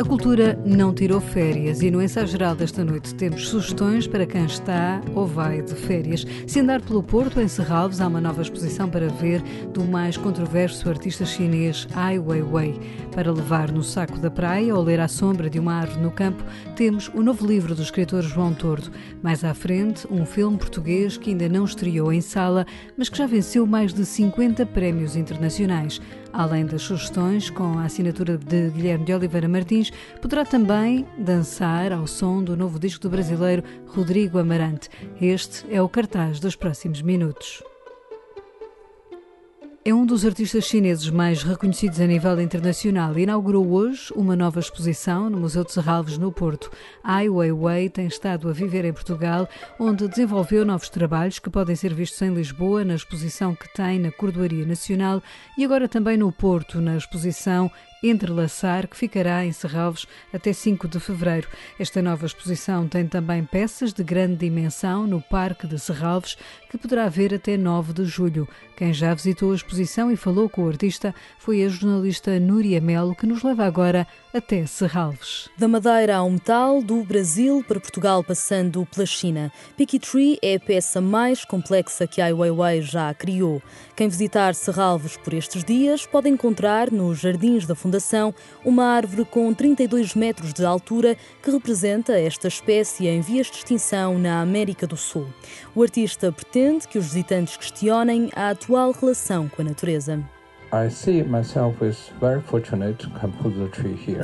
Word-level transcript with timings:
A 0.00 0.04
cultura 0.04 0.58
não 0.64 0.94
tirou 0.94 1.20
férias 1.20 1.82
e 1.82 1.90
no 1.90 2.00
ensaio 2.00 2.26
geral 2.26 2.56
desta 2.56 2.82
noite 2.82 3.14
temos 3.14 3.48
sugestões 3.48 4.06
para 4.06 4.24
quem 4.24 4.46
está 4.46 5.02
ou 5.14 5.26
vai 5.26 5.60
de 5.60 5.74
férias. 5.74 6.24
Se 6.46 6.58
andar 6.58 6.80
pelo 6.80 7.02
Porto, 7.02 7.38
em 7.38 7.46
Serralves, 7.46 8.00
há 8.00 8.06
uma 8.08 8.20
nova 8.20 8.40
exposição 8.40 8.88
para 8.88 9.08
ver 9.08 9.42
do 9.74 9.84
mais 9.84 10.16
controverso 10.16 10.88
artista 10.88 11.26
chinês 11.26 11.86
Ai 11.94 12.18
Weiwei. 12.18 12.80
Para 13.14 13.30
levar 13.30 13.70
no 13.70 13.82
saco 13.82 14.18
da 14.18 14.30
praia 14.30 14.74
ou 14.74 14.82
ler 14.82 15.00
à 15.00 15.06
sombra 15.06 15.50
de 15.50 15.58
uma 15.58 15.74
árvore 15.74 16.00
no 16.00 16.10
campo, 16.10 16.42
temos 16.74 17.08
o 17.14 17.22
novo 17.22 17.46
livro 17.46 17.74
do 17.74 17.82
escritor 17.82 18.22
João 18.22 18.54
Tordo. 18.54 18.90
Mais 19.22 19.44
à 19.44 19.52
frente, 19.52 20.08
um 20.10 20.24
filme 20.24 20.56
português 20.56 21.18
que 21.18 21.28
ainda 21.28 21.46
não 21.46 21.66
estreou 21.66 22.10
em 22.10 22.22
sala, 22.22 22.64
mas 22.96 23.10
que 23.10 23.18
já 23.18 23.26
venceu 23.26 23.66
mais 23.66 23.92
de 23.92 24.06
50 24.06 24.64
prémios 24.64 25.14
internacionais. 25.14 26.00
Além 26.32 26.64
das 26.64 26.82
sugestões, 26.82 27.50
com 27.50 27.78
a 27.78 27.84
assinatura 27.84 28.38
de 28.38 28.70
Guilherme 28.70 29.04
de 29.04 29.12
Oliveira 29.12 29.48
Martins, 29.48 29.90
poderá 30.20 30.44
também 30.44 31.06
dançar 31.18 31.92
ao 31.92 32.06
som 32.06 32.42
do 32.42 32.56
novo 32.56 32.78
disco 32.78 33.02
do 33.02 33.10
brasileiro 33.10 33.64
Rodrigo 33.86 34.38
Amarante. 34.38 34.88
Este 35.20 35.66
é 35.70 35.82
o 35.82 35.88
cartaz 35.88 36.38
dos 36.38 36.54
próximos 36.54 37.02
minutos. 37.02 37.69
É 39.82 39.94
um 39.94 40.04
dos 40.04 40.26
artistas 40.26 40.66
chineses 40.66 41.08
mais 41.08 41.42
reconhecidos 41.42 41.98
a 42.02 42.06
nível 42.06 42.38
internacional 42.38 43.18
e 43.18 43.22
inaugurou 43.22 43.66
hoje 43.72 44.12
uma 44.14 44.36
nova 44.36 44.60
exposição 44.60 45.30
no 45.30 45.38
Museu 45.38 45.64
de 45.64 45.72
Serralves, 45.72 46.18
no 46.18 46.30
Porto. 46.30 46.70
Ai 47.02 47.30
Weiwei 47.30 47.88
tem 47.88 48.06
estado 48.06 48.50
a 48.50 48.52
viver 48.52 48.84
em 48.84 48.92
Portugal, 48.92 49.48
onde 49.78 50.06
desenvolveu 50.06 50.66
novos 50.66 50.90
trabalhos 50.90 51.38
que 51.38 51.48
podem 51.48 51.74
ser 51.74 51.94
vistos 51.94 52.20
em 52.20 52.34
Lisboa, 52.34 52.84
na 52.84 52.94
exposição 52.94 53.54
que 53.54 53.72
tem 53.72 53.98
na 53.98 54.12
Cordoaria 54.12 54.66
Nacional 54.66 55.22
e 55.56 55.64
agora 55.64 55.88
também 55.88 56.18
no 56.18 56.30
Porto, 56.30 56.78
na 56.78 56.98
exposição 56.98 57.70
Entrelaçar, 58.02 58.88
que 58.88 58.96
ficará 58.96 59.44
em 59.44 59.52
Serralves 59.52 60.06
até 60.32 60.54
5 60.54 60.88
de 60.88 60.98
fevereiro. 60.98 61.48
Esta 61.78 62.00
nova 62.00 62.24
exposição 62.24 62.88
tem 62.88 63.06
também 63.06 63.44
peças 63.44 63.92
de 63.92 64.02
grande 64.02 64.36
dimensão 64.36 65.06
no 65.06 65.20
Parque 65.20 65.66
de 65.66 65.78
Serralves, 65.78 66.38
que 66.70 66.78
poderá 66.78 67.08
ver 67.08 67.34
até 67.34 67.56
9 67.56 67.92
de 67.92 68.04
julho. 68.04 68.48
Quem 68.76 68.94
já 68.94 69.12
visitou 69.12 69.50
a 69.50 69.56
exposição 69.56 70.10
e 70.10 70.16
falou 70.16 70.48
com 70.48 70.62
o 70.62 70.68
artista 70.68 71.12
foi 71.36 71.64
a 71.64 71.68
jornalista 71.68 72.38
Núria 72.38 72.80
Melo, 72.80 73.14
que 73.14 73.26
nos 73.26 73.42
leva 73.42 73.66
agora 73.66 74.06
até 74.32 74.64
Serralves. 74.64 75.50
Da 75.58 75.66
Madeira 75.66 76.16
ao 76.16 76.30
metal, 76.30 76.80
do 76.80 77.02
Brasil 77.02 77.64
para 77.66 77.80
Portugal, 77.80 78.22
passando 78.22 78.86
pela 78.86 79.04
China. 79.04 79.52
Picky 79.76 79.98
Tree 79.98 80.38
é 80.40 80.54
a 80.54 80.60
peça 80.60 81.00
mais 81.00 81.44
complexa 81.44 82.06
que 82.06 82.20
Ai 82.20 82.32
Weiwei 82.32 82.80
já 82.80 83.12
criou. 83.12 83.60
Quem 83.96 84.08
visitar 84.08 84.54
Serralves 84.54 85.16
por 85.16 85.34
estes 85.34 85.64
dias 85.64 86.06
pode 86.06 86.28
encontrar 86.28 86.92
nos 86.92 87.18
jardins 87.18 87.66
da 87.66 87.74
Fundação 87.74 88.32
uma 88.64 88.84
árvore 88.84 89.24
com 89.24 89.52
32 89.52 90.14
metros 90.14 90.54
de 90.54 90.64
altura 90.64 91.16
que 91.42 91.50
representa 91.50 92.12
esta 92.18 92.46
espécie 92.46 93.08
em 93.08 93.20
vias 93.20 93.48
de 93.48 93.56
extinção 93.56 94.18
na 94.18 94.40
América 94.40 94.86
do 94.86 94.96
Sul. 94.96 95.26
O 95.74 95.82
artista 95.82 96.30
pretende 96.30 96.59
que 96.88 96.98
os 96.98 97.06
visitantes 97.06 97.56
questionem 97.56 98.30
a 98.34 98.50
atual 98.50 98.92
relação 98.92 99.48
com 99.48 99.62
a 99.62 99.64
natureza. 99.64 100.22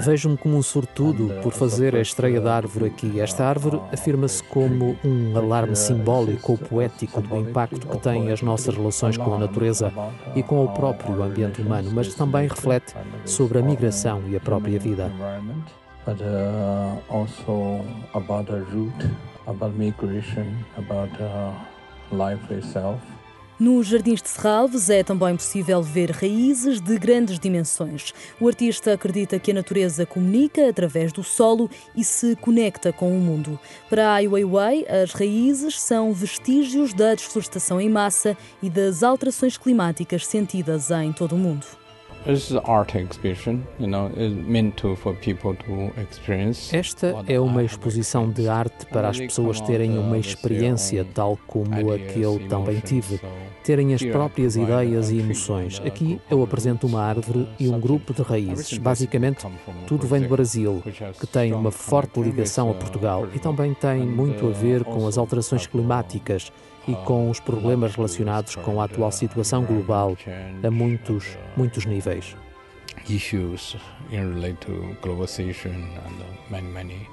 Vejo-me 0.04 0.36
como 0.36 0.56
um 0.56 0.62
sortudo 0.62 1.32
por 1.42 1.52
fazer 1.52 1.96
a 1.96 2.00
estreia 2.00 2.40
da 2.40 2.54
árvore 2.54 2.86
aqui. 2.86 3.20
Esta 3.20 3.44
árvore 3.44 3.80
afirma-se 3.92 4.42
como 4.44 4.96
um 5.04 5.36
alarme 5.36 5.74
simbólico 5.74 6.52
ou 6.52 6.58
poético 6.58 7.20
do 7.20 7.36
impacto 7.36 7.86
que 7.86 7.98
têm 7.98 8.30
as 8.30 8.42
nossas 8.42 8.76
relações 8.76 9.16
com 9.16 9.34
a 9.34 9.38
natureza 9.38 9.92
e 10.36 10.42
com 10.42 10.64
o 10.64 10.68
próprio 10.68 11.22
ambiente 11.22 11.60
humano, 11.60 11.90
mas 11.92 12.14
também 12.14 12.46
reflete 12.46 12.94
sobre 13.24 13.58
a 13.58 13.62
migração 13.62 14.22
e 14.28 14.36
a 14.36 14.40
própria 14.40 14.78
vida. 14.78 15.10
But 16.06 16.20
uh, 16.20 17.02
also 17.08 17.84
about 18.14 18.46
the 18.46 18.60
root, 18.72 18.94
about 19.48 19.76
migration, 19.76 20.46
about 20.78 21.10
uh, 21.20 21.50
life 22.12 22.52
itself. 22.52 23.00
Nos 23.58 23.86
Jardins 23.86 24.20
de 24.20 24.28
Serralves 24.28 24.90
é 24.90 25.02
também 25.02 25.34
possível 25.34 25.82
ver 25.82 26.10
raízes 26.10 26.78
de 26.78 26.98
grandes 26.98 27.38
dimensões. 27.38 28.12
O 28.38 28.46
artista 28.46 28.92
acredita 28.92 29.38
que 29.38 29.50
a 29.50 29.54
natureza 29.54 30.04
comunica 30.04 30.68
através 30.68 31.10
do 31.10 31.24
solo 31.24 31.70
e 31.96 32.04
se 32.04 32.36
conecta 32.36 32.92
com 32.92 33.16
o 33.16 33.20
mundo. 33.20 33.58
Para 33.88 34.12
Ai 34.12 34.28
Weiwei, 34.28 34.86
as 34.86 35.12
raízes 35.12 35.80
são 35.80 36.12
vestígios 36.12 36.92
da 36.92 37.14
desflorestação 37.14 37.80
em 37.80 37.88
massa 37.88 38.36
e 38.62 38.68
das 38.68 39.02
alterações 39.02 39.56
climáticas 39.56 40.26
sentidas 40.26 40.90
em 40.90 41.10
todo 41.10 41.34
o 41.34 41.38
mundo. 41.38 41.85
Esta 46.74 47.14
é 47.28 47.38
uma 47.38 47.62
exposição 47.62 48.28
de 48.28 48.48
arte 48.48 48.84
para 48.86 49.08
as 49.08 49.18
pessoas 49.18 49.60
terem 49.60 49.96
uma 49.96 50.18
experiência 50.18 51.06
tal 51.14 51.38
como 51.46 51.92
a 51.92 51.98
que 51.98 52.20
eu 52.20 52.40
também 52.48 52.80
tive, 52.80 53.20
terem 53.62 53.94
as 53.94 54.02
próprias 54.02 54.56
ideias 54.56 55.12
e 55.12 55.18
emoções. 55.18 55.80
Aqui 55.86 56.20
eu 56.28 56.42
apresento 56.42 56.88
uma 56.88 57.00
árvore 57.00 57.48
e 57.60 57.68
um 57.68 57.78
grupo 57.78 58.12
de 58.12 58.22
raízes. 58.22 58.76
Basicamente, 58.76 59.46
tudo 59.86 60.04
vem 60.08 60.22
do 60.22 60.28
Brasil, 60.28 60.82
que 61.20 61.26
tem 61.28 61.52
uma 61.52 61.70
forte 61.70 62.20
ligação 62.20 62.72
a 62.72 62.74
Portugal 62.74 63.28
e 63.34 63.38
também 63.38 63.72
tem 63.72 64.00
muito 64.00 64.48
a 64.48 64.50
ver 64.50 64.82
com 64.82 65.06
as 65.06 65.16
alterações 65.16 65.66
climáticas 65.68 66.50
e 66.88 66.94
com 67.04 67.30
os 67.30 67.40
problemas 67.40 67.94
relacionados 67.94 68.54
com 68.56 68.80
a 68.80 68.84
atual 68.84 69.10
situação 69.10 69.64
global 69.64 70.16
a 70.62 70.70
muitos, 70.70 71.36
muitos 71.56 71.84
níveis. 71.84 72.36
Issues 73.08 73.76
in 74.10 74.34
relate 74.34 74.58
to 74.66 74.96
globalization 75.02 75.70
and 75.70 76.50
many, 76.50 76.68
many, 76.68 77.08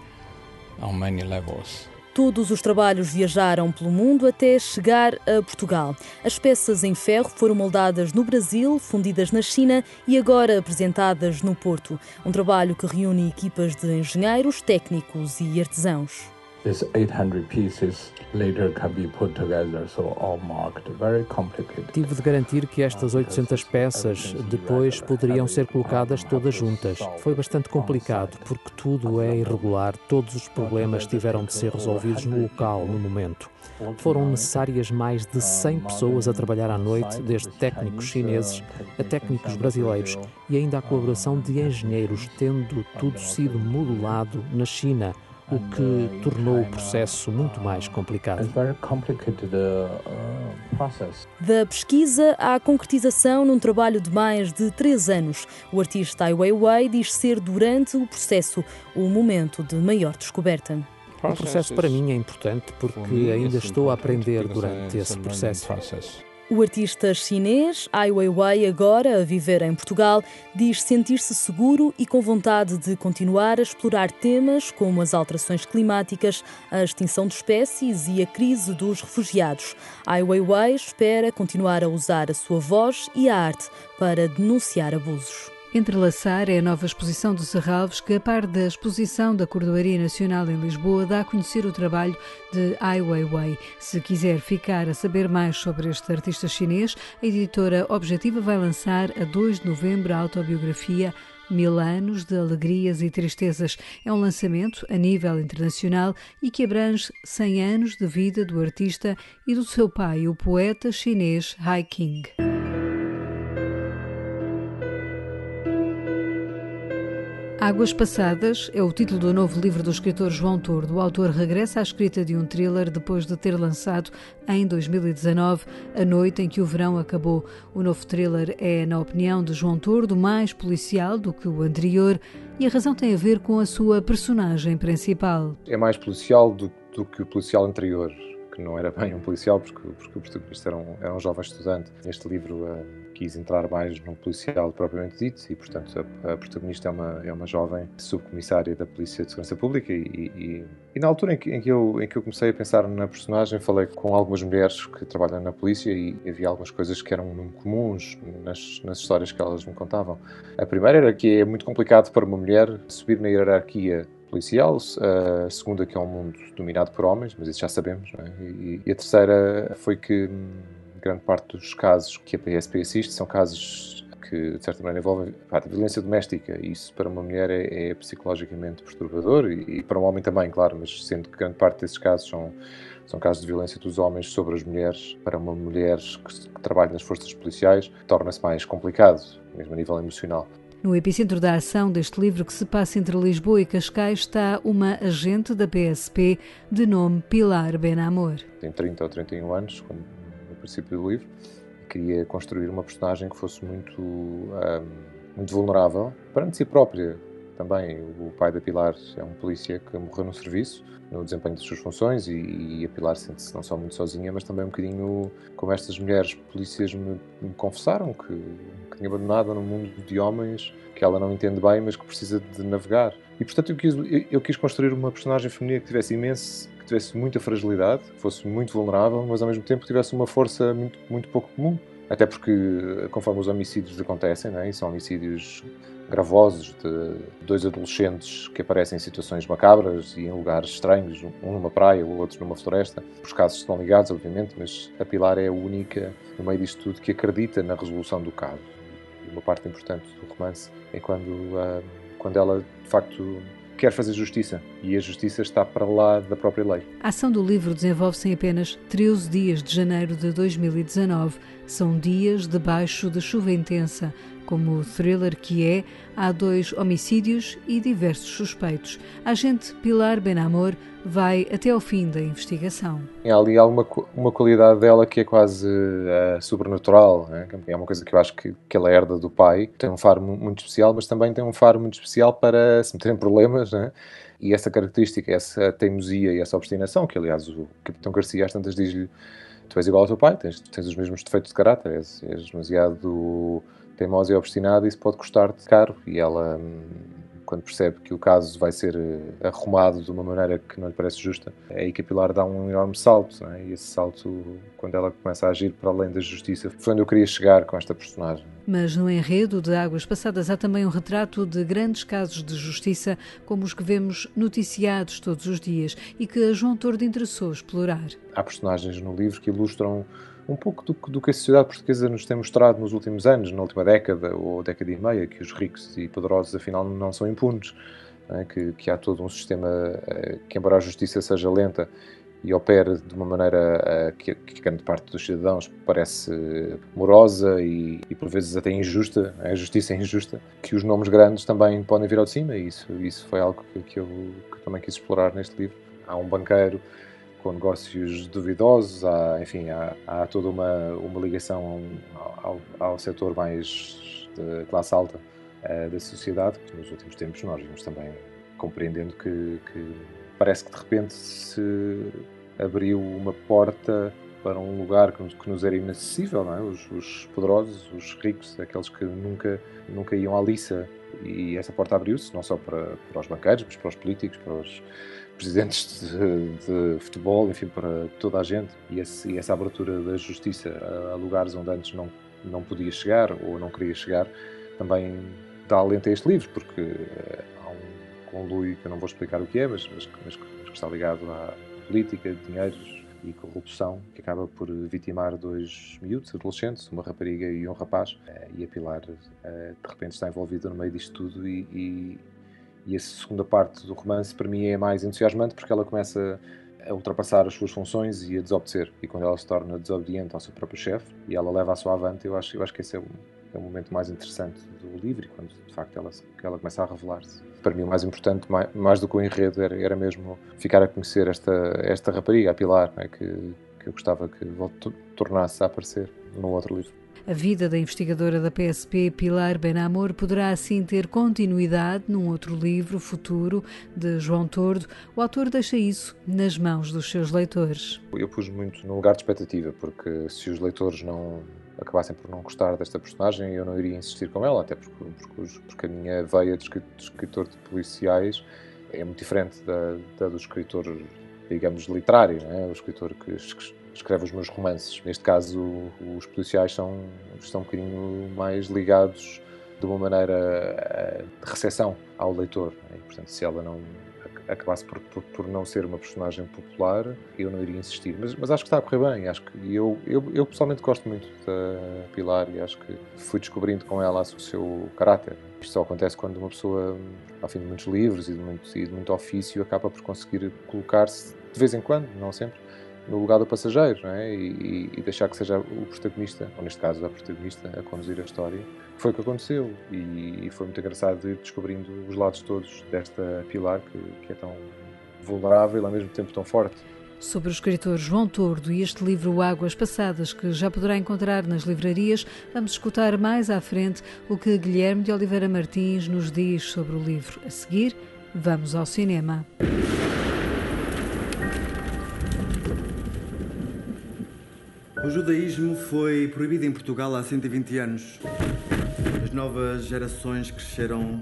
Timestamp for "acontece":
475.81-476.18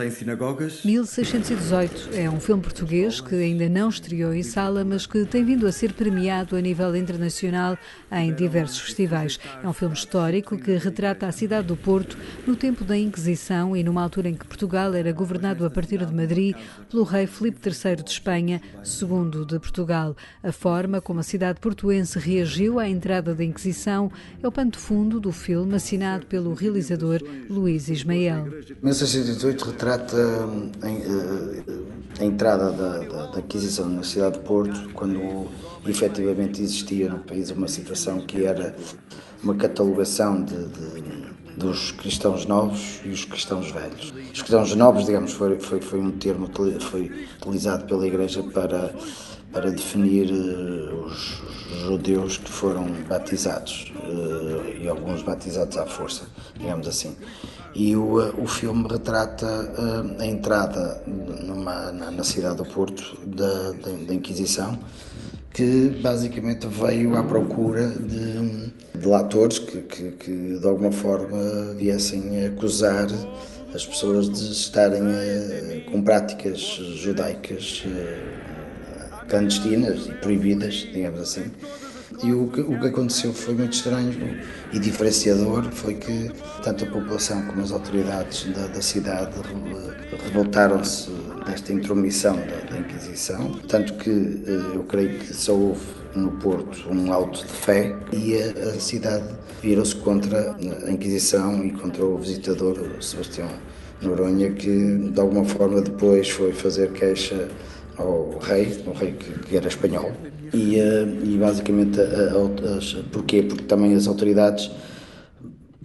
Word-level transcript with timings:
sem 0.00 0.10
sinagogas. 0.10 0.82
1618 0.82 2.10
é 2.14 2.30
um 2.30 2.40
filme 2.40 2.62
português 2.62 3.20
que 3.20 3.34
ainda 3.34 3.68
não 3.68 3.90
estreou 3.90 4.32
em 4.32 4.42
sala, 4.42 4.82
mas 4.82 5.04
que 5.04 5.26
tem 5.26 5.44
vindo 5.44 5.66
a 5.66 5.72
ser 5.72 5.92
premiado 5.92 6.56
a 6.56 6.60
nível 6.60 6.96
internacional 6.96 7.76
em 8.10 8.32
diversos 8.32 8.80
festivais. 8.80 9.38
É 9.62 9.68
um 9.68 9.72
filme 9.74 9.94
histórico 9.94 10.56
que 10.56 10.76
retrata 10.76 11.26
a 11.26 11.32
cidade 11.32 11.66
do 11.66 11.76
Porto 11.76 12.16
no 12.46 12.56
tempo 12.56 12.82
da 12.82 12.96
Inquisição 12.96 13.76
e 13.76 13.82
numa 13.82 14.02
altura 14.02 14.30
em 14.30 14.34
que 14.34 14.46
Portugal 14.46 14.94
era 14.94 15.12
governado 15.12 15.66
a 15.66 15.70
partir 15.70 16.04
de 16.04 16.14
Madrid 16.14 16.56
pelo 16.90 17.02
rei 17.02 17.26
Filipe 17.26 17.60
III 17.68 17.96
de 17.96 18.10
Espanha, 18.10 18.62
segundo 18.82 19.44
de 19.44 19.58
Portugal. 19.58 20.16
A 20.42 20.52
forma 20.52 21.00
como 21.02 21.20
a 21.20 21.24
cidade 21.24 21.60
portuense 21.60 22.18
reagiu 22.18 22.78
à 22.78 22.88
entrada 22.88 23.34
da 23.34 23.44
Inquisição 23.44 24.10
é 24.42 24.48
o 24.48 24.52
pano 24.52 24.70
de 24.70 24.78
fundo 24.78 25.20
do 25.20 25.30
filme 25.30 25.74
assinado 25.74 26.24
pelo 26.26 26.54
realizador 26.54 27.20
Luís 27.50 27.90
Ismael. 27.90 28.46
1618 28.82 29.89
retrata 29.90 30.16
hum, 30.46 30.70
eh, 30.82 32.20
a, 32.20 32.24
entrada 32.24 32.70
da, 32.70 32.98
da, 32.98 33.26
da 33.26 33.40
Inquisição 33.40 33.88
na 33.88 34.02
cidade 34.02 34.38
de 34.38 34.44
Porto, 34.44 34.90
quando 34.94 35.48
efetivamente 35.86 36.62
existia 36.62 37.08
no 37.08 37.18
país 37.20 37.50
uma 37.50 37.66
situação 37.66 38.20
que 38.20 38.44
era 38.44 38.76
uma 39.42 39.54
catalogação 39.54 40.42
de, 40.44 40.66
de 40.66 41.30
dos 41.56 41.90
cristãos 41.92 42.46
novos 42.46 43.00
e 43.04 43.08
os 43.10 43.24
cristãos 43.26 43.70
velhos. 43.70 44.14
Os 44.32 44.40
cristãos 44.40 44.74
novos, 44.74 45.04
digamos, 45.04 45.32
foi, 45.32 45.58
foi, 45.58 45.80
foi 45.80 46.00
um 46.00 46.12
termo 46.12 46.48
foi 46.80 47.26
utilizado 47.36 47.84
pela 47.84 48.06
Igreja 48.06 48.42
para, 48.42 48.94
para 49.52 49.70
definir 49.70 50.30
uh, 50.32 51.04
os, 51.04 51.42
judeus 51.86 52.38
que 52.38 52.50
foram 52.50 52.86
batizados 53.08 53.92
e 54.80 54.88
alguns 54.88 55.22
batizados 55.22 55.76
à 55.76 55.86
força, 55.86 56.26
digamos 56.58 56.88
assim. 56.88 57.14
E 57.74 57.94
o, 57.94 58.42
o 58.42 58.46
filme 58.46 58.86
retrata 58.88 59.46
uh, 59.46 60.20
a 60.20 60.26
entrada 60.26 61.00
numa, 61.06 61.92
na, 61.92 62.24
cidade 62.24 62.56
do 62.56 62.64
Porto 62.64 63.16
da, 63.24 63.72
da, 63.72 63.92
da, 64.08 64.14
Inquisição, 64.14 64.78
que 65.52 65.88
basicamente 66.02 66.66
veio 66.66 67.16
à 67.16 67.22
procura 67.22 67.88
de, 67.88 68.72
de 68.98 69.12
atores 69.12 69.60
que, 69.60 69.82
que, 69.82 70.10
que, 70.12 70.58
de 70.58 70.66
alguma 70.66 70.90
forma 70.90 71.74
viessem 71.76 72.44
acusar 72.46 73.06
as 73.72 73.86
pessoas 73.86 74.28
de 74.28 74.52
estarem 74.52 75.02
uh, 75.02 75.90
com 75.90 76.02
práticas 76.02 76.60
judaicas 76.60 77.84
clandestinas 79.28 80.06
e 80.06 80.12
proibidas, 80.14 80.88
digamos 80.92 81.20
assim 81.20 81.52
e 82.22 82.32
o 82.32 82.48
que, 82.48 82.60
o 82.60 82.78
que 82.78 82.86
aconteceu 82.86 83.32
foi 83.32 83.54
muito 83.54 83.72
estranho 83.72 84.12
e 84.72 84.78
diferenciador, 84.78 85.64
foi 85.72 85.94
que 85.94 86.30
tanto 86.62 86.84
a 86.84 86.86
população 86.88 87.42
como 87.46 87.62
as 87.62 87.72
autoridades 87.72 88.44
da, 88.52 88.66
da 88.66 88.82
cidade 88.82 89.32
revoltaram-se 90.24 91.10
desta 91.46 91.72
intromissão 91.72 92.36
da, 92.36 92.70
da, 92.70 92.78
Inquisição, 92.78 93.52
tanto 93.68 93.94
que 93.94 94.10
eh, 94.10 94.76
eu 94.76 94.84
creio 94.84 95.18
que 95.18 95.34
só 95.34 95.54
houve 95.54 95.80
no 96.14 96.32
Porto 96.32 96.88
um 96.90 97.12
auto 97.12 97.46
de 97.46 97.52
fé 97.52 97.96
e 98.12 98.36
a, 98.36 98.70
a 98.70 98.80
cidade 98.80 99.24
virou-se 99.62 99.96
contra 99.96 100.56
a 100.86 100.90
Inquisição 100.90 101.64
e 101.64 101.70
contra 101.72 102.04
o 102.04 102.18
visitador 102.18 102.76
Sebastião 103.00 103.48
Noronha, 104.02 104.50
que 104.52 105.10
de 105.10 105.20
alguma 105.20 105.44
forma 105.44 105.80
depois 105.80 106.28
foi 106.30 106.52
fazer 106.52 106.92
queixa 106.92 107.48
ao 108.00 108.38
rei, 108.38 108.82
ao 108.86 108.94
rei 108.94 109.12
que, 109.12 109.56
era 109.56 109.68
espanhol, 109.68 110.12
e, 110.52 110.78
eh, 110.78 111.06
e 111.24 111.36
basicamente, 111.38 112.00
as, 112.00 112.94
porquê? 113.12 113.42
Porque 113.42 113.64
também 113.64 113.94
as 113.94 114.06
autoridades 114.06 114.70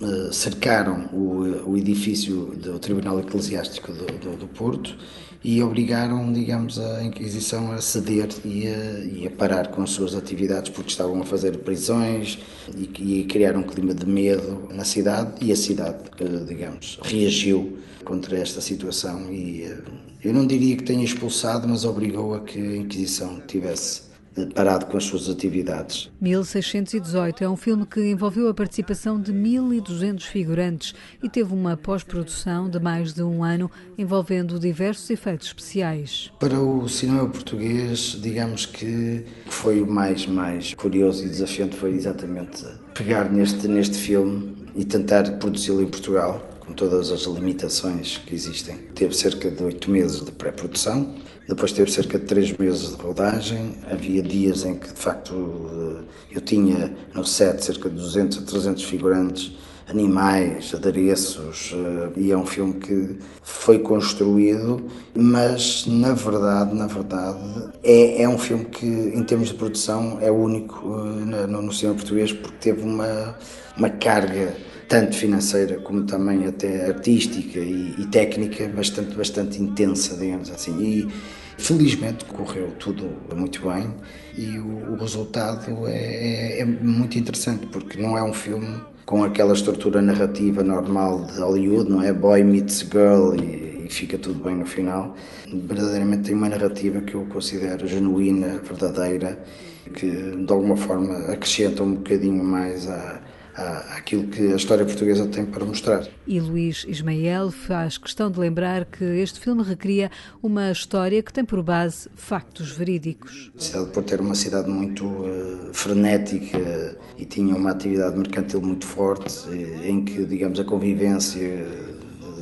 eh, 0.01 0.29
cercaram 0.33 1.05
o, 1.13 1.71
o 1.71 1.77
edifício 1.77 2.47
do 2.47 2.77
Tribunal 2.79 3.17
Eclesiástico 3.21 3.93
do, 3.93 4.05
do, 4.05 4.37
do, 4.37 4.47
Porto 4.47 4.97
e 5.41 5.63
obrigaram, 5.63 6.33
digamos, 6.33 6.77
a 6.77 7.01
Inquisição 7.01 7.71
a 7.71 7.79
ceder 7.79 8.27
e 8.43 8.67
a, 8.67 8.99
e 8.99 9.25
a, 9.25 9.31
parar 9.31 9.69
com 9.69 9.81
as 9.81 9.91
suas 9.91 10.13
atividades 10.13 10.69
porque 10.69 10.89
estavam 10.89 11.21
a 11.21 11.25
fazer 11.25 11.59
prisões 11.59 12.39
e, 12.75 12.89
e 12.99 13.23
a 13.23 13.27
criar 13.31 13.55
um 13.55 13.63
clima 13.63 13.93
de 13.93 14.05
medo 14.05 14.67
na 14.73 14.83
cidade 14.83 15.33
e 15.45 15.53
a 15.53 15.55
cidade, 15.55 15.99
eh, 16.19 16.43
digamos, 16.45 16.99
reagiu 17.01 17.77
contra 18.03 18.37
esta 18.37 18.59
situação 18.59 19.31
e 19.31 19.73
eu 20.21 20.33
não 20.33 20.45
diria 20.45 20.75
que 20.75 20.83
tenha 20.83 21.05
expulsado, 21.05 21.69
mas 21.69 21.85
obrigou 21.85 22.35
a 22.35 22.41
que 22.41 22.59
a 22.59 22.77
Inquisição 22.77 23.39
tivesse 23.47 24.01
parado 24.53 24.85
com 24.85 24.97
as 24.97 25.03
suas 25.05 25.29
atividades. 25.29 26.11
1618 26.19 27.43
é 27.43 27.49
um 27.49 27.55
filme 27.55 27.85
que 27.85 28.01
envolveu 28.01 28.49
a 28.49 28.53
participação 28.53 29.19
de 29.19 29.33
1.200 29.33 30.23
figurantes 30.23 30.93
e 31.23 31.29
teve 31.29 31.53
uma 31.53 31.77
pós-produção 31.77 32.69
de 32.69 32.79
mais 32.79 33.13
de 33.13 33.23
um 33.23 33.43
ano 33.43 33.69
envolvendo 33.97 34.59
diversos 34.59 35.09
efeitos 35.09 35.47
especiais. 35.47 36.31
Para 36.39 36.59
o 36.59 36.87
cinema 36.89 37.27
português, 37.29 38.17
digamos 38.21 38.65
que 38.65 39.25
foi 39.47 39.81
o 39.81 39.87
mais, 39.87 40.25
mais 40.25 40.73
curioso 40.73 41.23
e 41.25 41.29
desafiante 41.29 41.75
foi 41.75 41.91
exatamente 41.91 42.65
pegar 42.93 43.31
neste, 43.31 43.67
neste 43.67 43.97
filme 43.97 44.55
e 44.75 44.83
tentar 44.83 45.23
produzi-lo 45.37 45.81
em 45.81 45.87
Portugal 45.87 46.55
com 46.65 46.73
todas 46.73 47.11
as 47.11 47.23
limitações 47.23 48.17
que 48.17 48.33
existem. 48.33 48.77
Teve 48.95 49.15
cerca 49.15 49.49
de 49.51 49.63
oito 49.63 49.89
meses 49.89 50.25
de 50.25 50.31
pré-produção, 50.31 51.15
depois 51.47 51.71
teve 51.71 51.91
cerca 51.91 52.17
de 52.17 52.25
três 52.25 52.55
meses 52.57 52.95
de 52.95 53.01
rodagem. 53.01 53.75
Havia 53.89 54.21
dias 54.21 54.65
em 54.65 54.75
que, 54.75 54.87
de 54.87 54.99
facto, 54.99 56.05
eu 56.31 56.41
tinha 56.41 56.93
no 57.13 57.23
set 57.23 57.63
cerca 57.63 57.89
de 57.89 57.95
200 57.95 58.39
a 58.39 58.41
300 58.41 58.83
figurantes, 58.83 59.55
animais, 59.87 60.73
adereços, 60.73 61.71
eh, 61.73 62.09
e 62.17 62.31
é 62.31 62.37
um 62.37 62.45
filme 62.45 62.73
que 62.73 63.17
foi 63.43 63.79
construído, 63.79 64.83
mas 65.13 65.85
na 65.85 66.13
verdade, 66.13 66.73
na 66.73 66.87
verdade, 66.87 67.39
é, 67.83 68.23
é 68.23 68.27
um 68.27 68.37
filme 68.37 68.65
que, 68.65 68.85
em 68.85 69.23
termos 69.23 69.49
de 69.49 69.53
produção, 69.53 70.17
é 70.21 70.31
único 70.31 70.87
uh, 70.87 71.47
no, 71.47 71.61
no 71.61 71.71
cinema 71.71 71.95
português 71.97 72.33
porque 72.33 72.57
teve 72.59 72.81
uma, 72.81 73.37
uma 73.77 73.89
carga 73.89 74.55
tanto 74.87 75.15
financeira 75.15 75.77
como 75.77 76.03
também 76.03 76.45
até 76.45 76.87
artística 76.87 77.59
e, 77.59 77.95
e 77.97 78.05
técnica, 78.07 78.67
bastante, 78.67 79.15
bastante 79.15 79.61
intensa, 79.61 80.15
digamos 80.17 80.49
assim. 80.49 80.81
E, 80.81 81.07
Felizmente 81.57 82.25
correu 82.25 82.71
tudo 82.77 83.09
muito 83.33 83.61
bem 83.67 83.89
e 84.37 84.59
o, 84.59 84.91
o 84.91 84.95
resultado 84.97 85.87
é, 85.87 86.57
é, 86.57 86.59
é, 86.59 86.65
muito 86.65 87.17
interessante 87.17 87.65
porque 87.67 87.99
não 87.99 88.17
é 88.17 88.23
um 88.23 88.33
filme 88.33 88.67
com 89.05 89.23
aquela 89.23 89.53
estrutura 89.53 90.01
narrativa 90.01 90.63
normal 90.63 91.23
de 91.25 91.39
Hollywood, 91.39 91.89
não 91.89 92.01
é? 92.01 92.11
Boy 92.11 92.43
meets 92.43 92.79
girl 92.79 93.35
e, 93.35 93.85
e 93.85 93.89
fica 93.89 94.17
tudo 94.17 94.43
bem 94.43 94.55
no 94.55 94.65
final. 94.65 95.15
Verdadeiramente 95.47 96.23
tem 96.23 96.35
uma 96.35 96.49
narrativa 96.49 96.99
que 97.01 97.15
eu 97.15 97.25
considero 97.25 97.87
genuína, 97.87 98.59
verdadeira, 98.61 99.39
que 99.93 100.09
de 100.09 100.51
alguma 100.51 100.75
forma 100.75 101.31
acrescenta 101.31 101.83
um 101.83 101.93
bocadinho 101.93 102.43
mais 102.43 102.89
à, 102.89 103.21
aquilo 103.55 104.27
que 104.27 104.53
a 104.53 104.55
história 104.55 104.85
portuguesa 104.85 105.25
tem 105.27 105.45
para 105.45 105.63
mostrar. 105.63 106.07
E 106.27 106.39
Luís 106.39 106.85
Ismael 106.87 107.51
faz 107.51 107.97
questão 107.97 108.29
de 108.29 108.39
lembrar 108.39 108.85
que 108.85 109.03
este 109.03 109.39
filme 109.39 109.63
recria 109.63 110.11
uma 110.43 110.71
história 110.71 111.21
que 111.23 111.31
tem 111.31 111.45
por 111.45 111.63
base 111.63 112.09
factos 112.15 112.71
verídicos. 112.71 113.51
A 113.57 113.61
cidade 113.61 113.85
de 113.85 113.91
Porto 113.91 114.13
era 114.13 114.21
uma 114.21 114.35
cidade 114.35 114.69
muito 114.69 115.05
uh, 115.05 115.73
frenética 115.73 116.97
e 117.17 117.25
tinha 117.25 117.55
uma 117.55 117.71
atividade 117.71 118.17
mercantil 118.17 118.61
muito 118.61 118.85
forte, 118.85 119.33
eh, 119.49 119.89
em 119.89 120.03
que, 120.03 120.25
digamos, 120.25 120.59
a 120.59 120.63
convivência 120.63 121.65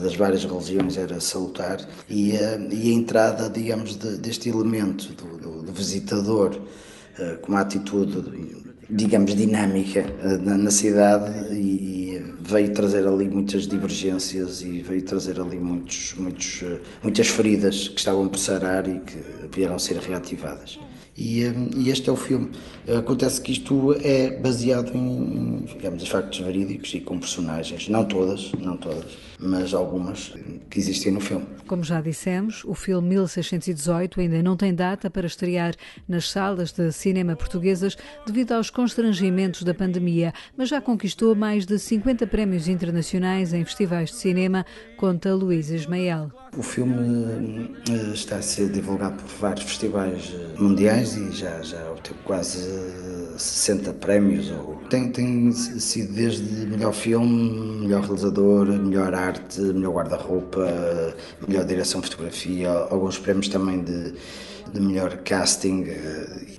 das 0.01 0.15
várias 0.15 0.43
religiões 0.43 0.98
era 0.98 1.20
salutar 1.20 1.79
e 2.10 2.36
a, 2.36 2.58
e 2.58 2.91
a 2.91 2.93
entrada, 2.93 3.50
digamos, 3.50 3.96
de, 3.96 4.17
deste 4.17 4.50
elemento 4.50 5.13
do, 5.13 5.38
do, 5.38 5.62
do 5.62 5.72
visitador 5.72 6.55
uh, 6.55 7.39
com 7.41 7.51
uma 7.51 7.62
atitude 7.62 8.73
digamos, 8.94 9.36
dinâmica 9.36 10.02
eh, 10.02 10.38
na, 10.38 10.70
cidade 10.72 11.54
e 11.54 12.22
veio 12.40 12.72
trazer 12.74 13.08
ali 13.08 13.28
muitas 13.28 13.68
divergências 13.68 14.62
e 14.62 14.82
veio 14.82 15.02
trazer 15.02 15.40
ali 15.40 15.58
muitos, 15.58 16.14
muitos, 16.18 16.62
eh, 16.64 16.80
muitas 17.02 17.28
feridas 17.28 17.88
que 17.88 18.00
estavam 18.00 18.28
por 18.28 18.38
sarar 18.38 18.88
e 18.88 19.00
que 19.00 19.18
vieram 19.52 19.80
ser 19.80 19.98
reativadas. 19.98 20.80
E, 21.18 21.44
eh, 21.44 21.54
e, 21.76 21.90
este 21.90 22.10
é 22.10 22.14
o 22.14 22.16
filme. 22.16 22.52
Acontece 22.88 23.42
que 23.42 23.52
isto 23.54 23.96
é 24.02 24.32
baseado 24.40 24.92
em, 24.94 25.66
digamos, 25.66 26.08
factos 26.08 26.40
verídicos 26.40 26.94
e 26.94 27.00
com 27.00 27.18
personagens, 27.18 27.88
não 27.88 28.04
todas, 28.04 28.52
não 28.54 28.75
todas, 28.75 29.18
mas 29.40 29.74
algumas 29.74 30.34
que 30.70 30.80
existem 30.80 31.12
no 31.12 31.22
filme. 31.22 31.46
Como 31.66 31.84
já 31.84 32.02
dissemos, 32.02 32.63
o 32.66 32.74
filme 32.74 33.10
1618 33.10 34.20
ainda 34.20 34.44
não 34.44 34.58
tem 34.58 34.75
data 34.75 35.10
para 35.10 35.25
estrear 35.25 35.75
nas 36.08 36.30
salas 36.30 36.72
de 36.72 36.92
cinema 36.92 37.36
portuguesas 37.36 37.98
devido 38.25 38.52
aos 38.52 38.70
constrangimentos 38.70 39.63
da 39.63 39.74
pandemia, 39.74 40.34
mas 40.58 40.70
já 40.70 40.82
conquistou 40.82 41.36
mais 41.36 41.66
de 41.66 41.80
50 41.80 42.28
prémios 42.28 42.68
internacionais 42.68 43.54
em 43.54 43.63
festivais 43.63 44.10
de 44.10 44.18
cinema, 44.18 44.66
conta 44.98 45.34
Luís 45.34 45.70
Ismael. 45.70 46.32
O 46.58 46.62
filme 46.62 47.72
eh, 47.90 48.13
está 48.13 48.38
a 48.38 48.42
ser 48.42 48.70
divulgado 48.70 49.16
por 49.16 49.28
vários 49.40 49.66
festivais 49.66 50.34
eh, 50.34 50.62
mundiais 50.62 51.16
e 51.16 51.32
já, 51.32 51.62
já 51.62 51.92
obteve 51.92 52.20
quase 52.24 52.73
60 53.38 53.89
eh, 53.89 53.94
prémios. 53.94 54.51
Tem, 54.89 55.10
tem 55.12 55.51
sido 55.51 56.13
desde 56.13 56.65
melhor 56.68 56.94
filme, 56.94 57.82
melhor 57.82 58.01
realizador, 58.01 58.68
melhor 58.68 59.13
arte, 59.13 59.62
melhor 59.62 59.94
guarda-roupa, 59.94 61.15
melhor 61.48 61.65
direção 61.65 62.01
de 62.01 62.10
fotografia, 62.10 62.70
alguns 62.70 63.18
prémios 63.18 63.48
também 63.48 63.84
de, 63.84 64.13
de 64.72 64.80
melhor 64.80 65.18
casting. 65.18 65.86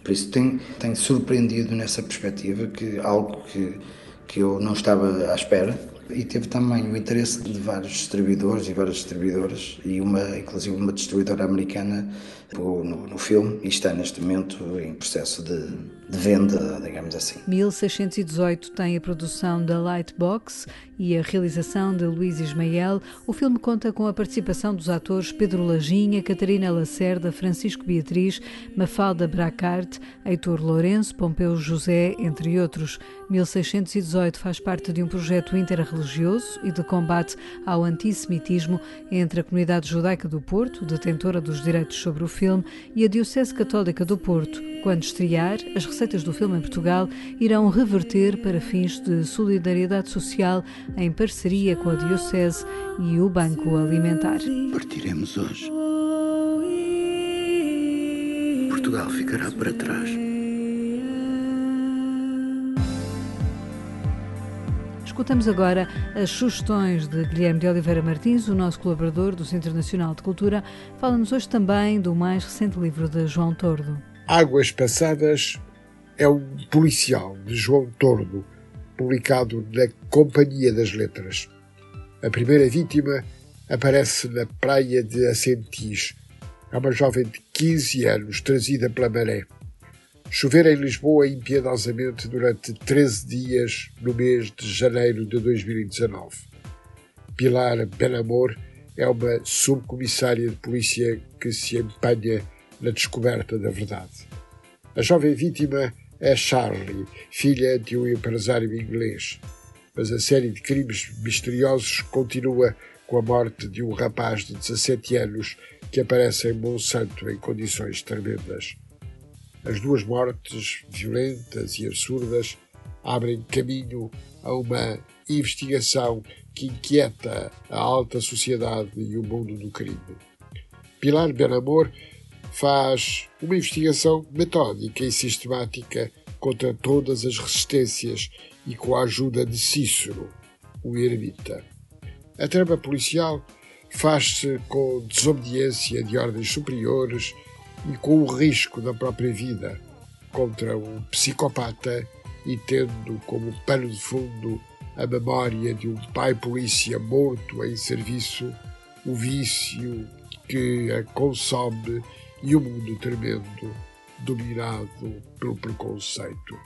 Por 0.02 0.12
isso 0.12 0.30
tem, 0.30 0.60
tem 0.78 0.94
surpreendido 0.94 1.74
nessa 1.74 2.02
perspectiva 2.02 2.66
que 2.66 2.98
algo 2.98 3.42
que, 3.50 3.78
que 4.26 4.40
eu 4.40 4.60
não 4.60 4.72
estava 4.72 5.30
à 5.32 5.34
espera 5.34 5.93
e 6.10 6.24
teve 6.24 6.48
também 6.48 6.90
o 6.90 6.96
interesse 6.96 7.42
de 7.42 7.58
vários 7.58 7.92
distribuidores 7.92 8.68
e 8.68 8.72
várias 8.72 8.96
distribuidoras 8.96 9.78
e 9.84 10.00
uma, 10.00 10.38
inclusive 10.38 10.76
uma 10.76 10.92
distribuidora 10.92 11.44
americana 11.44 12.08
no, 12.52 12.84
no 12.84 13.18
filme 13.18 13.58
e 13.62 13.68
está 13.68 13.92
neste 13.92 14.20
momento 14.20 14.78
em 14.78 14.94
processo 14.94 15.42
de, 15.42 15.66
de 16.08 16.18
venda, 16.18 16.80
digamos 16.82 17.14
assim. 17.14 17.40
1618 17.46 18.70
tem 18.72 18.96
a 18.96 19.00
produção 19.00 19.64
da 19.64 19.78
Lightbox 19.78 20.66
e 20.98 21.16
a 21.16 21.22
realização 21.22 21.96
de 21.96 22.04
Luís 22.04 22.40
Ismael. 22.40 23.00
O 23.26 23.32
filme 23.32 23.58
conta 23.58 23.92
com 23.92 24.06
a 24.06 24.12
participação 24.12 24.74
dos 24.74 24.88
atores 24.88 25.32
Pedro 25.32 25.64
Lajinha, 25.64 26.22
Catarina 26.22 26.70
Lacerda, 26.70 27.32
Francisco 27.32 27.84
Beatriz, 27.84 28.40
Mafalda 28.76 29.26
Bracarte, 29.26 30.00
Heitor 30.24 30.62
Lourenço, 30.62 31.14
Pompeu 31.16 31.56
José, 31.56 32.14
entre 32.18 32.58
outros. 32.60 32.98
1618 33.28 34.38
faz 34.38 34.60
parte 34.60 34.92
de 34.92 35.02
um 35.02 35.08
projeto 35.08 35.56
interreligioso 35.94 36.58
e 36.62 36.72
de 36.72 36.82
combate 36.82 37.36
ao 37.64 37.84
antissemitismo 37.84 38.80
entre 39.10 39.40
a 39.40 39.44
comunidade 39.44 39.88
judaica 39.88 40.28
do 40.28 40.40
Porto, 40.40 40.84
detentora 40.84 41.40
dos 41.40 41.62
direitos 41.62 41.96
sobre 41.96 42.24
o 42.24 42.28
filme, 42.28 42.64
e 42.94 43.04
a 43.04 43.08
Diocese 43.08 43.54
Católica 43.54 44.04
do 44.04 44.18
Porto. 44.18 44.60
Quando 44.82 45.02
estrear, 45.02 45.58
as 45.74 45.86
receitas 45.86 46.22
do 46.22 46.32
filme 46.32 46.58
em 46.58 46.60
Portugal 46.60 47.08
irão 47.40 47.68
reverter 47.68 48.36
para 48.42 48.60
fins 48.60 49.00
de 49.00 49.24
solidariedade 49.24 50.10
social 50.10 50.62
em 50.96 51.10
parceria 51.10 51.76
com 51.76 51.90
a 51.90 51.94
Diocese 51.94 52.66
e 52.98 53.20
o 53.20 53.28
Banco 53.28 53.76
Alimentar. 53.76 54.40
Partiremos 54.72 55.36
hoje. 55.36 55.70
Portugal 58.68 59.08
ficará 59.08 59.50
para 59.52 59.72
trás. 59.72 60.23
Escutamos 65.14 65.46
agora 65.46 65.88
as 66.16 66.28
sugestões 66.28 67.06
de 67.06 67.24
Guilherme 67.26 67.60
de 67.60 67.68
Oliveira 67.68 68.02
Martins, 68.02 68.48
o 68.48 68.54
nosso 68.54 68.80
colaborador 68.80 69.36
do 69.36 69.44
Centro 69.44 69.72
Nacional 69.72 70.12
de 70.12 70.24
Cultura. 70.24 70.64
Fala-nos 70.98 71.30
hoje 71.30 71.48
também 71.48 72.00
do 72.00 72.16
mais 72.16 72.42
recente 72.42 72.80
livro 72.80 73.08
de 73.08 73.24
João 73.28 73.54
Tordo. 73.54 73.96
Águas 74.26 74.72
Passadas 74.72 75.60
é 76.18 76.26
um 76.26 76.56
policial 76.68 77.36
de 77.46 77.54
João 77.54 77.88
Tordo, 77.96 78.44
publicado 78.96 79.64
na 79.72 79.86
Companhia 80.10 80.72
das 80.72 80.92
Letras. 80.92 81.48
A 82.20 82.28
primeira 82.28 82.68
vítima 82.68 83.24
aparece 83.70 84.28
na 84.28 84.46
praia 84.60 85.00
de 85.00 85.28
Assentis. 85.28 86.16
É 86.72 86.76
uma 86.76 86.90
jovem 86.90 87.22
de 87.22 87.40
15 87.52 88.04
anos, 88.04 88.40
trazida 88.40 88.90
pela 88.90 89.08
maré. 89.08 89.46
Chover 90.36 90.66
em 90.66 90.74
Lisboa 90.74 91.28
impiedosamente 91.28 92.26
durante 92.26 92.72
13 92.72 93.24
dias 93.24 93.92
no 94.00 94.12
mês 94.12 94.50
de 94.50 94.68
janeiro 94.68 95.24
de 95.24 95.38
2019. 95.38 96.36
Pilar 97.36 97.86
Benamor 97.86 98.58
é 98.96 99.06
uma 99.06 99.40
subcomissária 99.44 100.50
de 100.50 100.56
polícia 100.56 101.22
que 101.40 101.52
se 101.52 101.78
empenha 101.78 102.42
na 102.80 102.90
descoberta 102.90 103.56
da 103.56 103.70
verdade. 103.70 104.26
A 104.96 105.02
jovem 105.02 105.34
vítima 105.34 105.94
é 106.18 106.34
Charlie, 106.34 107.06
filha 107.30 107.78
de 107.78 107.96
um 107.96 108.08
empresário 108.08 108.74
inglês. 108.74 109.38
Mas 109.94 110.10
a 110.10 110.18
série 110.18 110.50
de 110.50 110.60
crimes 110.60 111.12
misteriosos 111.22 112.00
continua 112.10 112.74
com 113.06 113.18
a 113.18 113.22
morte 113.22 113.68
de 113.68 113.84
um 113.84 113.92
rapaz 113.92 114.42
de 114.46 114.54
17 114.54 115.16
anos 115.16 115.56
que 115.92 116.00
aparece 116.00 116.48
em 116.48 116.54
Monsanto 116.54 117.30
em 117.30 117.36
condições 117.36 118.02
tremendas. 118.02 118.76
As 119.64 119.80
duas 119.80 120.04
mortes, 120.04 120.84
violentas 120.90 121.78
e 121.78 121.86
absurdas, 121.86 122.58
abrem 123.02 123.42
caminho 123.42 124.10
a 124.42 124.54
uma 124.54 124.98
investigação 125.28 126.22
que 126.54 126.66
inquieta 126.66 127.50
a 127.70 127.78
alta 127.78 128.20
sociedade 128.20 128.90
e 128.96 129.16
o 129.16 129.22
mundo 129.22 129.56
do 129.56 129.70
crime. 129.70 129.98
Pilar 131.00 131.32
Benamor 131.32 131.90
faz 132.52 133.28
uma 133.42 133.56
investigação 133.56 134.24
metódica 134.30 135.02
e 135.04 135.10
sistemática 135.10 136.10
contra 136.38 136.74
todas 136.74 137.24
as 137.24 137.38
resistências 137.38 138.30
e 138.66 138.74
com 138.74 138.94
a 138.94 139.04
ajuda 139.04 139.44
de 139.44 139.58
Cícero, 139.58 140.28
o 140.82 140.96
eremita. 140.96 141.64
A 142.38 142.46
trama 142.46 142.76
policial 142.76 143.44
faz-se 143.90 144.60
com 144.68 145.06
desobediência 145.08 146.02
de 146.02 146.18
ordens 146.18 146.52
superiores 146.52 147.34
e 147.90 147.96
com 147.98 148.22
o 148.22 148.26
risco 148.26 148.80
da 148.80 148.94
própria 148.94 149.32
vida 149.32 149.80
contra 150.32 150.76
um 150.76 151.02
psicopata 151.10 152.06
e 152.44 152.56
tendo 152.56 153.20
como 153.26 153.52
pano 153.64 153.88
de 153.88 154.00
fundo 154.00 154.60
a 154.96 155.06
memória 155.06 155.74
de 155.74 155.88
um 155.88 155.96
pai 156.12 156.34
polícia 156.34 156.98
morto 156.98 157.64
em 157.64 157.76
serviço, 157.76 158.52
o 159.04 159.14
vício 159.14 160.08
que 160.48 160.90
a 160.92 161.02
consome 161.02 162.02
e 162.42 162.54
o 162.54 162.60
mundo 162.60 162.96
tremendo, 162.98 163.74
dominado 164.20 165.22
pelo 165.38 165.56
preconceito. 165.56 166.58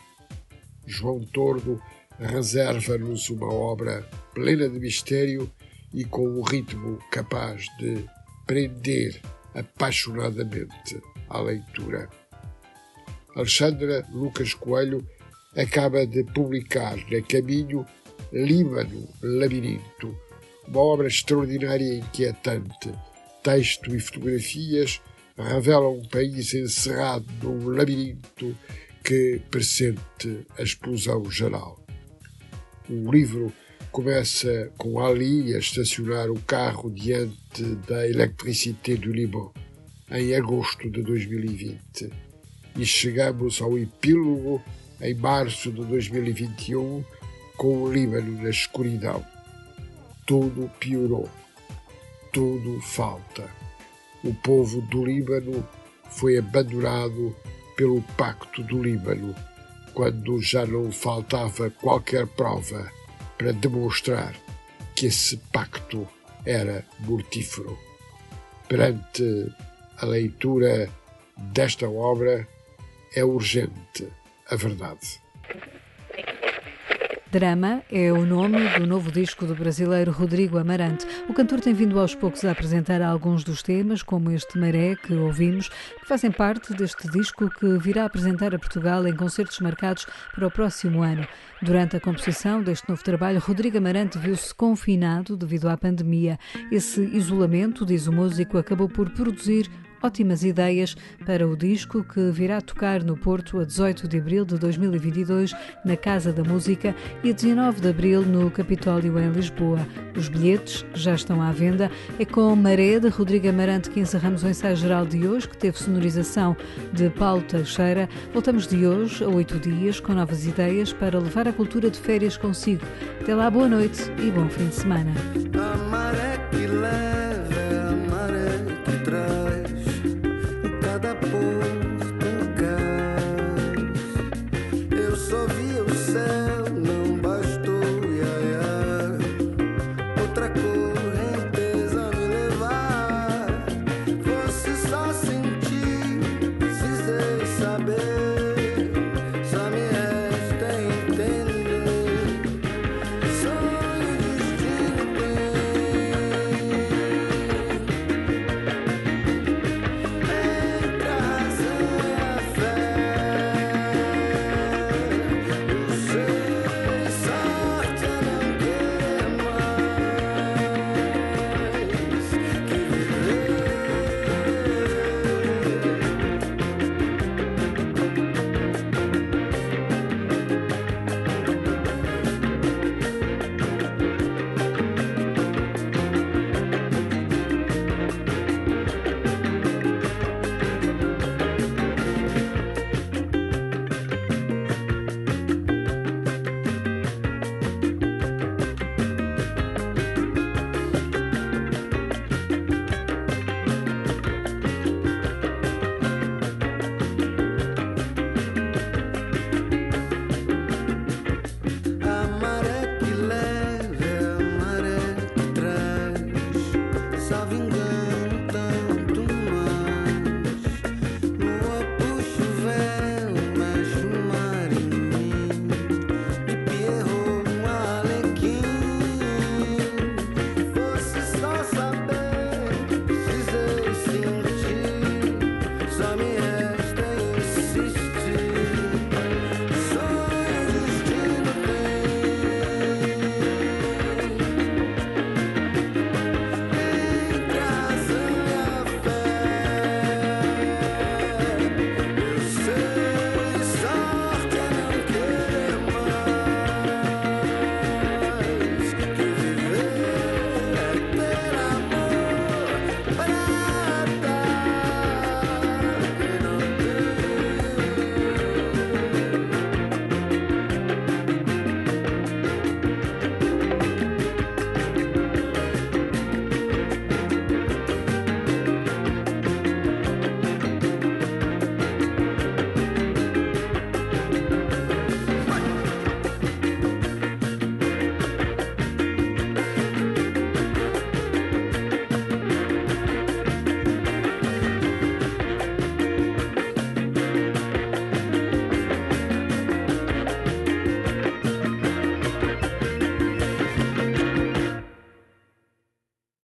João 0.86 1.20
Tordo 1.20 1.80
reserva-nos 2.18 3.30
uma 3.30 3.52
obra 3.52 4.08
plena 4.34 4.68
de 4.68 4.78
mistério 4.78 5.50
e 5.94 6.04
com 6.04 6.26
um 6.26 6.42
ritmo 6.42 6.98
capaz 7.10 7.66
de 7.78 8.04
prender 8.46 9.20
apaixonadamente 9.58 11.00
a 11.28 11.40
leitura. 11.40 12.08
Alexandra 13.34 14.06
Lucas 14.12 14.54
Coelho 14.54 15.06
acaba 15.56 16.06
de 16.06 16.24
publicar 16.24 16.96
na 17.10 17.22
Caminho 17.22 17.86
Líbano, 18.32 19.08
Labirinto, 19.22 20.16
uma 20.66 20.80
obra 20.80 21.08
extraordinária 21.08 21.84
e 21.84 21.98
inquietante. 21.98 22.92
Texto 23.42 23.94
e 23.94 24.00
fotografias 24.00 25.00
revelam 25.36 25.98
um 25.98 26.08
país 26.08 26.52
encerrado 26.52 27.26
num 27.42 27.68
labirinto 27.68 28.56
que 29.04 29.40
pressente 29.50 30.46
a 30.58 30.62
explosão 30.62 31.30
geral. 31.30 31.80
O 32.90 33.10
livro 33.10 33.52
começa 33.90 34.70
com 34.76 35.00
Ali 35.00 35.54
a 35.54 35.58
estacionar 35.58 36.30
o 36.30 36.40
carro 36.40 36.90
diante 36.90 37.64
da 37.86 38.06
Electricité 38.06 38.96
do 38.96 39.12
Liban 39.12 39.50
em 40.10 40.34
agosto 40.34 40.90
de 40.90 41.02
2020 41.02 42.10
e 42.76 42.84
chegamos 42.84 43.60
ao 43.60 43.78
epílogo 43.78 44.62
em 45.00 45.14
março 45.14 45.70
de 45.72 45.84
2021 45.84 47.04
com 47.56 47.82
o 47.82 47.92
Líbano 47.92 48.42
na 48.42 48.50
escuridão. 48.50 49.24
Tudo 50.26 50.70
piorou. 50.78 51.28
Tudo 52.32 52.80
falta. 52.82 53.48
O 54.22 54.34
povo 54.34 54.80
do 54.82 55.04
Líbano 55.04 55.66
foi 56.10 56.38
abandonado 56.38 57.34
pelo 57.76 58.02
Pacto 58.16 58.62
do 58.62 58.82
Líbano, 58.82 59.34
quando 59.94 60.40
já 60.40 60.66
não 60.66 60.90
faltava 60.92 61.70
qualquer 61.70 62.26
prova 62.26 62.97
para 63.38 63.52
demonstrar 63.52 64.34
que 64.94 65.06
esse 65.06 65.36
pacto 65.52 66.06
era 66.44 66.84
mortífero. 67.00 67.78
Perante 68.68 69.54
a 69.96 70.06
leitura 70.06 70.90
desta 71.36 71.88
obra, 71.88 72.46
é 73.14 73.24
urgente 73.24 74.08
a 74.50 74.56
verdade. 74.56 75.20
Drama 77.30 77.82
é 77.92 78.10
o 78.10 78.24
nome 78.24 78.66
do 78.78 78.86
novo 78.86 79.12
disco 79.12 79.44
do 79.44 79.54
brasileiro 79.54 80.10
Rodrigo 80.10 80.56
Amarante. 80.56 81.06
O 81.28 81.34
cantor 81.34 81.60
tem 81.60 81.74
vindo 81.74 82.00
aos 82.00 82.14
poucos 82.14 82.42
a 82.42 82.52
apresentar 82.52 83.02
alguns 83.02 83.44
dos 83.44 83.62
temas, 83.62 84.02
como 84.02 84.30
este 84.30 84.58
Maré 84.58 84.96
que 84.96 85.12
ouvimos, 85.12 85.68
que 85.68 86.08
fazem 86.08 86.30
parte 86.30 86.72
deste 86.72 87.06
disco 87.10 87.50
que 87.50 87.76
virá 87.76 88.06
apresentar 88.06 88.54
a 88.54 88.58
Portugal 88.58 89.06
em 89.06 89.14
concertos 89.14 89.60
marcados 89.60 90.06
para 90.34 90.46
o 90.46 90.50
próximo 90.50 91.02
ano. 91.02 91.28
Durante 91.60 91.98
a 91.98 92.00
composição 92.00 92.62
deste 92.62 92.88
novo 92.88 93.04
trabalho, 93.04 93.40
Rodrigo 93.40 93.76
Amarante 93.76 94.16
viu-se 94.16 94.54
confinado 94.54 95.36
devido 95.36 95.68
à 95.68 95.76
pandemia. 95.76 96.38
Esse 96.72 97.02
isolamento, 97.02 97.84
diz 97.84 98.06
o 98.06 98.12
músico, 98.12 98.56
acabou 98.56 98.88
por 98.88 99.10
produzir 99.10 99.70
ótimas 100.02 100.44
ideias 100.44 100.96
para 101.24 101.46
o 101.46 101.56
disco 101.56 102.04
que 102.04 102.30
virá 102.30 102.60
tocar 102.60 103.02
no 103.02 103.16
Porto 103.16 103.60
a 103.60 103.64
18 103.64 104.08
de 104.08 104.18
abril 104.18 104.44
de 104.44 104.56
2022 104.58 105.54
na 105.84 105.96
Casa 105.96 106.32
da 106.32 106.42
Música 106.42 106.94
e 107.22 107.30
a 107.30 107.32
19 107.32 107.80
de 107.80 107.88
abril 107.88 108.22
no 108.22 108.50
Capitólio 108.50 109.18
em 109.18 109.30
Lisboa. 109.30 109.86
Os 110.16 110.28
bilhetes 110.28 110.84
já 110.94 111.14
estão 111.14 111.42
à 111.42 111.50
venda. 111.52 111.90
É 112.18 112.24
com 112.24 112.54
Maré 112.54 112.98
de 112.98 113.08
Rodrigo 113.08 113.48
Amarante 113.48 113.90
que 113.90 114.00
encerramos 114.00 114.42
o 114.42 114.48
ensaio 114.48 114.76
geral 114.76 115.06
de 115.06 115.26
hoje, 115.26 115.48
que 115.48 115.56
teve 115.56 115.78
sonorização 115.78 116.56
de 116.92 117.10
Paulo 117.10 117.42
Teixeira. 117.42 118.08
Voltamos 118.32 118.66
de 118.66 118.86
hoje 118.86 119.24
a 119.24 119.28
oito 119.28 119.58
dias 119.58 120.00
com 120.00 120.12
novas 120.12 120.46
ideias 120.46 120.92
para 120.92 121.18
levar 121.18 121.46
a 121.48 121.52
cultura 121.52 121.90
de 121.90 121.98
férias 121.98 122.36
consigo. 122.36 122.84
Até 123.20 123.34
lá, 123.34 123.50
boa 123.50 123.68
noite 123.68 124.10
e 124.18 124.30
bom 124.30 124.48
fim 124.48 124.68
de 124.68 124.74
semana. 124.74 125.12